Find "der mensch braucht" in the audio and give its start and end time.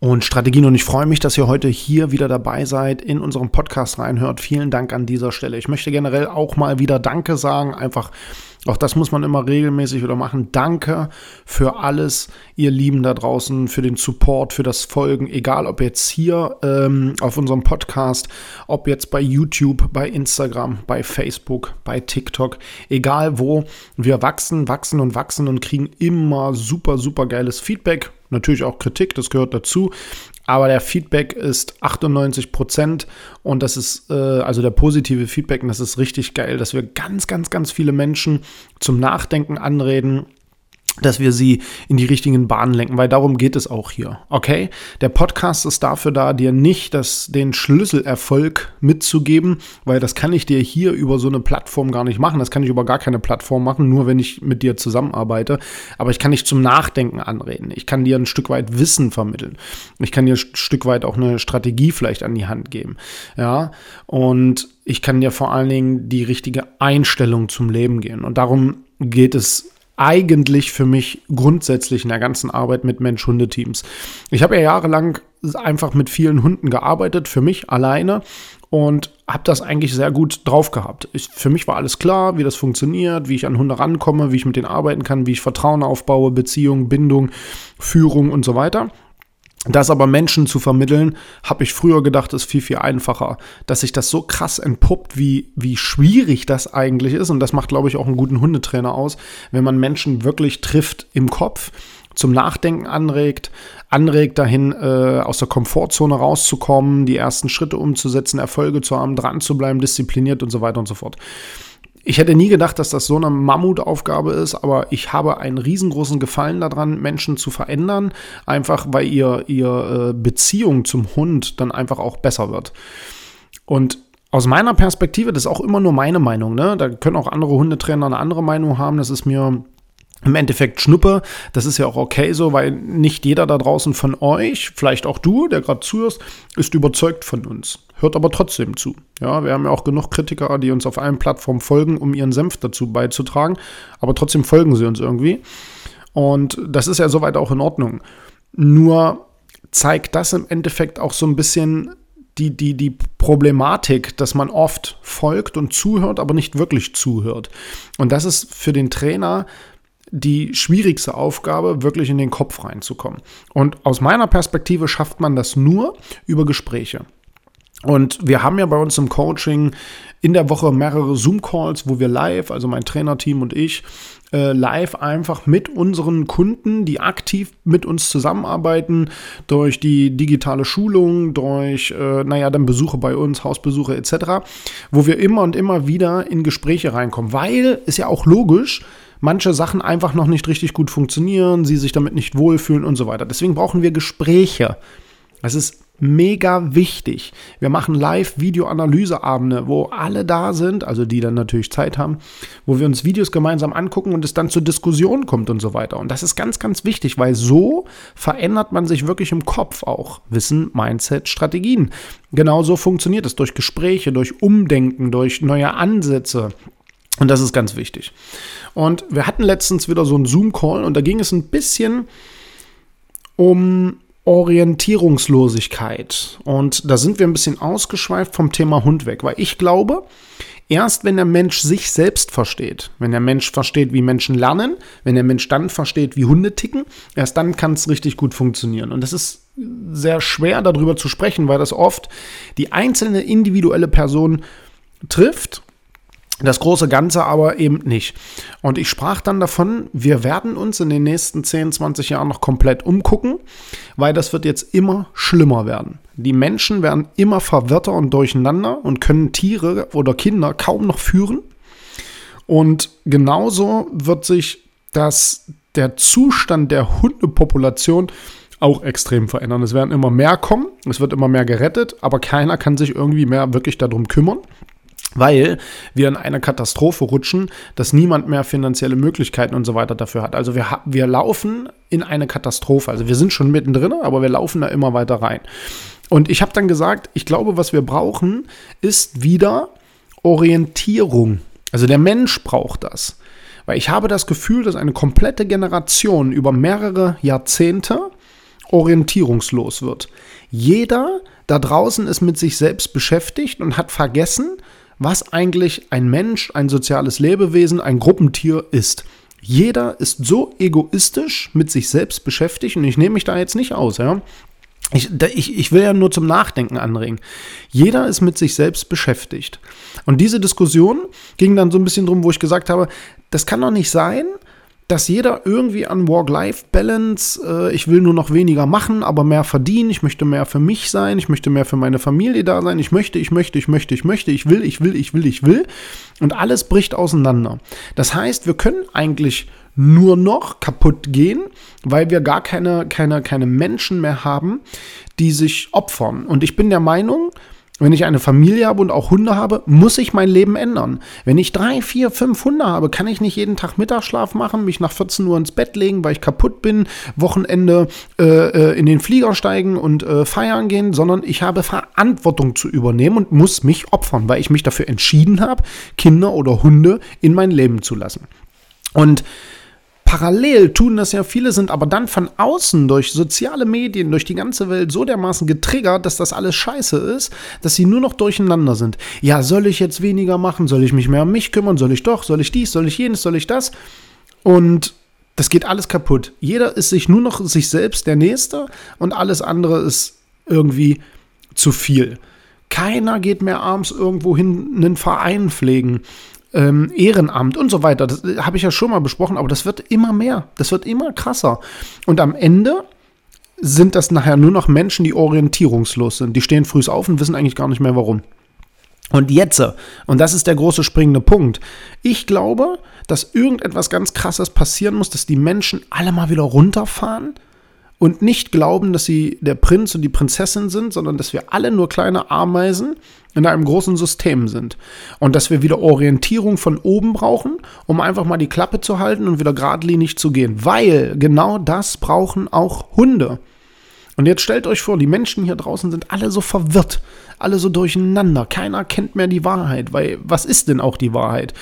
291.86-292.84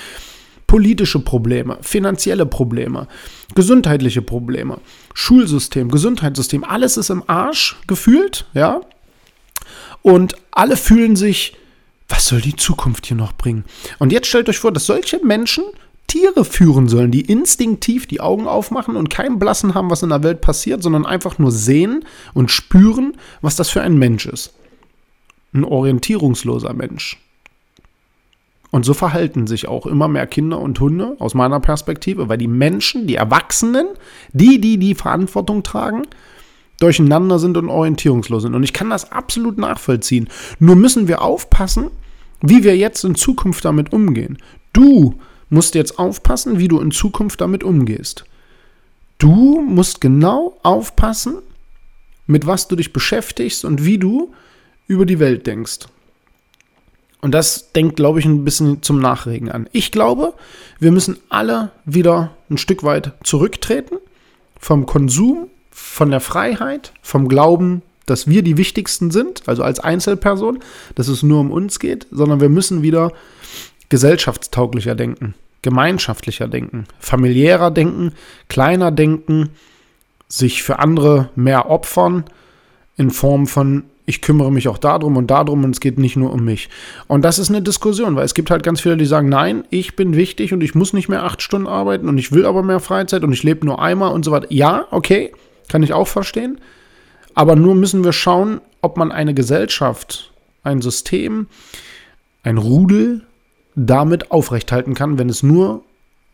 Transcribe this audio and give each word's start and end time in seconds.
Politische 0.72 1.18
Probleme, 1.18 1.76
finanzielle 1.82 2.46
Probleme, 2.46 3.06
gesundheitliche 3.54 4.22
Probleme, 4.22 4.78
Schulsystem, 5.12 5.90
Gesundheitssystem, 5.90 6.64
alles 6.64 6.96
ist 6.96 7.10
im 7.10 7.22
Arsch 7.26 7.76
gefühlt, 7.86 8.46
ja. 8.54 8.80
Und 10.00 10.34
alle 10.50 10.78
fühlen 10.78 11.14
sich, 11.14 11.58
was 12.08 12.24
soll 12.24 12.40
die 12.40 12.56
Zukunft 12.56 13.04
hier 13.04 13.18
noch 13.18 13.34
bringen? 13.34 13.66
Und 13.98 14.12
jetzt 14.12 14.28
stellt 14.28 14.48
euch 14.48 14.60
vor, 14.60 14.72
dass 14.72 14.86
solche 14.86 15.22
Menschen 15.22 15.64
Tiere 16.06 16.42
führen 16.42 16.88
sollen, 16.88 17.10
die 17.10 17.20
instinktiv 17.20 18.06
die 18.06 18.22
Augen 18.22 18.48
aufmachen 18.48 18.96
und 18.96 19.10
keinen 19.10 19.38
Blassen 19.38 19.74
haben, 19.74 19.90
was 19.90 20.02
in 20.02 20.08
der 20.08 20.22
Welt 20.22 20.40
passiert, 20.40 20.82
sondern 20.82 21.04
einfach 21.04 21.38
nur 21.38 21.52
sehen 21.52 22.06
und 22.32 22.50
spüren, 22.50 23.18
was 23.42 23.56
das 23.56 23.68
für 23.68 23.82
ein 23.82 23.98
Mensch 23.98 24.24
ist. 24.24 24.54
Ein 25.52 25.64
orientierungsloser 25.64 26.72
Mensch. 26.72 27.18
Und 28.72 28.86
so 28.86 28.94
verhalten 28.94 29.46
sich 29.46 29.68
auch 29.68 29.84
immer 29.84 30.08
mehr 30.08 30.26
Kinder 30.26 30.58
und 30.58 30.80
Hunde 30.80 31.14
aus 31.18 31.34
meiner 31.34 31.60
Perspektive, 31.60 32.30
weil 32.30 32.38
die 32.38 32.48
Menschen, 32.48 33.06
die 33.06 33.16
Erwachsenen, 33.16 33.86
die, 34.32 34.62
die 34.62 34.78
die 34.78 34.94
Verantwortung 34.94 35.62
tragen, 35.62 36.04
durcheinander 36.80 37.38
sind 37.38 37.58
und 37.58 37.68
orientierungslos 37.68 38.42
sind. 38.42 38.54
Und 38.54 38.62
ich 38.62 38.72
kann 38.72 38.88
das 38.88 39.12
absolut 39.12 39.58
nachvollziehen. 39.58 40.30
Nur 40.58 40.74
müssen 40.74 41.06
wir 41.06 41.20
aufpassen, 41.20 41.90
wie 42.40 42.64
wir 42.64 42.74
jetzt 42.74 43.04
in 43.04 43.14
Zukunft 43.14 43.66
damit 43.66 43.92
umgehen. 43.92 44.38
Du 44.72 45.20
musst 45.50 45.74
jetzt 45.74 45.98
aufpassen, 45.98 46.58
wie 46.58 46.68
du 46.68 46.80
in 46.80 46.92
Zukunft 46.92 47.42
damit 47.42 47.62
umgehst. 47.62 48.24
Du 49.18 49.60
musst 49.60 50.00
genau 50.00 50.58
aufpassen, 50.62 51.42
mit 52.26 52.46
was 52.46 52.68
du 52.68 52.76
dich 52.76 52.94
beschäftigst 52.94 53.66
und 53.66 53.84
wie 53.84 53.98
du 53.98 54.32
über 54.86 55.04
die 55.04 55.18
Welt 55.18 55.46
denkst. 55.46 55.80
Und 57.22 57.32
das 57.32 57.72
denkt, 57.72 57.96
glaube 57.96 58.18
ich, 58.18 58.26
ein 58.26 58.44
bisschen 58.44 58.82
zum 58.82 58.98
Nachregen 58.98 59.48
an. 59.48 59.68
Ich 59.72 59.92
glaube, 59.92 60.34
wir 60.80 60.90
müssen 60.90 61.18
alle 61.28 61.70
wieder 61.84 62.32
ein 62.50 62.58
Stück 62.58 62.82
weit 62.82 63.12
zurücktreten 63.22 63.98
vom 64.58 64.86
Konsum, 64.86 65.48
von 65.70 66.10
der 66.10 66.20
Freiheit, 66.20 66.92
vom 67.00 67.28
Glauben, 67.28 67.82
dass 68.06 68.26
wir 68.26 68.42
die 68.42 68.56
Wichtigsten 68.56 69.12
sind, 69.12 69.48
also 69.48 69.62
als 69.62 69.78
Einzelperson, 69.78 70.58
dass 70.96 71.06
es 71.06 71.22
nur 71.22 71.40
um 71.40 71.52
uns 71.52 71.78
geht, 71.78 72.08
sondern 72.10 72.40
wir 72.40 72.48
müssen 72.48 72.82
wieder 72.82 73.12
gesellschaftstauglicher 73.88 74.96
denken, 74.96 75.34
gemeinschaftlicher 75.62 76.48
denken, 76.48 76.86
familiärer 76.98 77.70
denken, 77.70 78.14
kleiner 78.48 78.90
denken, 78.90 79.50
sich 80.26 80.62
für 80.62 80.80
andere 80.80 81.30
mehr 81.36 81.70
opfern 81.70 82.24
in 82.96 83.10
Form 83.10 83.46
von 83.46 83.84
ich 84.04 84.20
kümmere 84.20 84.50
mich 84.50 84.68
auch 84.68 84.78
darum 84.78 85.16
und 85.16 85.30
darum 85.30 85.64
und 85.64 85.70
es 85.70 85.80
geht 85.80 85.98
nicht 85.98 86.16
nur 86.16 86.32
um 86.32 86.44
mich. 86.44 86.68
Und 87.06 87.24
das 87.24 87.38
ist 87.38 87.50
eine 87.50 87.62
Diskussion, 87.62 88.16
weil 88.16 88.24
es 88.24 88.34
gibt 88.34 88.50
halt 88.50 88.62
ganz 88.64 88.80
viele, 88.80 88.96
die 88.96 89.06
sagen, 89.06 89.28
nein, 89.28 89.64
ich 89.70 89.94
bin 89.94 90.16
wichtig 90.16 90.52
und 90.52 90.60
ich 90.62 90.74
muss 90.74 90.92
nicht 90.92 91.08
mehr 91.08 91.24
acht 91.24 91.40
Stunden 91.40 91.68
arbeiten 91.68 92.08
und 92.08 92.18
ich 92.18 92.32
will 92.32 92.44
aber 92.44 92.62
mehr 92.62 92.80
Freizeit 92.80 93.22
und 93.22 93.32
ich 93.32 93.44
lebe 93.44 93.64
nur 93.64 93.80
einmal 93.80 94.12
und 94.12 94.24
so 94.24 94.32
weiter. 94.32 94.48
Ja, 94.50 94.86
okay, 94.90 95.32
kann 95.68 95.82
ich 95.82 95.92
auch 95.92 96.08
verstehen. 96.08 96.60
Aber 97.34 97.56
nur 97.56 97.74
müssen 97.74 98.04
wir 98.04 98.12
schauen, 98.12 98.60
ob 98.80 98.96
man 98.96 99.12
eine 99.12 99.34
Gesellschaft, 99.34 100.32
ein 100.64 100.82
System, 100.82 101.46
ein 102.42 102.58
Rudel 102.58 103.22
damit 103.74 104.30
aufrechthalten 104.30 104.94
kann, 104.94 105.18
wenn 105.18 105.28
es 105.28 105.42
nur 105.42 105.82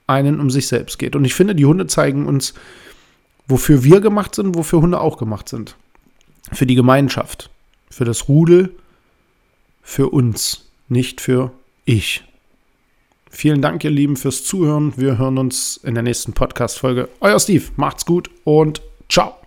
einen 0.07 0.41
um 0.41 0.51
sich 0.51 0.67
selbst 0.67 0.99
geht. 0.99 1.15
Und 1.15 1.25
ich 1.25 1.35
finde, 1.35 1.55
die 1.55 1.67
Hunde 1.67 1.87
zeigen 1.87 2.27
uns, 2.27 2.55
wofür 3.47 3.85
wir 3.85 4.01
gemacht 4.01 4.35
sind, 4.35 4.57
wofür 4.57 4.81
Hunde 4.81 5.01
auch 5.01 5.19
gemacht 5.19 5.49
sind. 5.49 5.77
Für 6.51 6.67
die 6.67 6.75
Gemeinschaft, 6.75 7.51
für 7.99 8.05
das 8.05 8.29
Rudel, 8.29 8.77
für 9.83 10.11
uns, 10.11 10.71
nicht 10.89 11.21
für 11.21 11.51
ich. 11.85 12.23
Vielen 13.29 13.61
Dank, 13.61 13.83
ihr 13.83 13.91
Lieben, 13.91 14.17
fürs 14.17 14.45
Zuhören. 14.45 14.93
Wir 14.97 15.19
hören 15.19 15.37
uns 15.37 15.79
in 15.83 15.95
der 15.95 16.05
nächsten 16.05 16.33
Podcast-Folge. 16.33 17.09
Euer 17.21 17.41
Steve, 17.41 17.65
macht's 17.75 18.07
gut 18.07 18.31
und 18.45 18.83
ciao. 19.09 19.38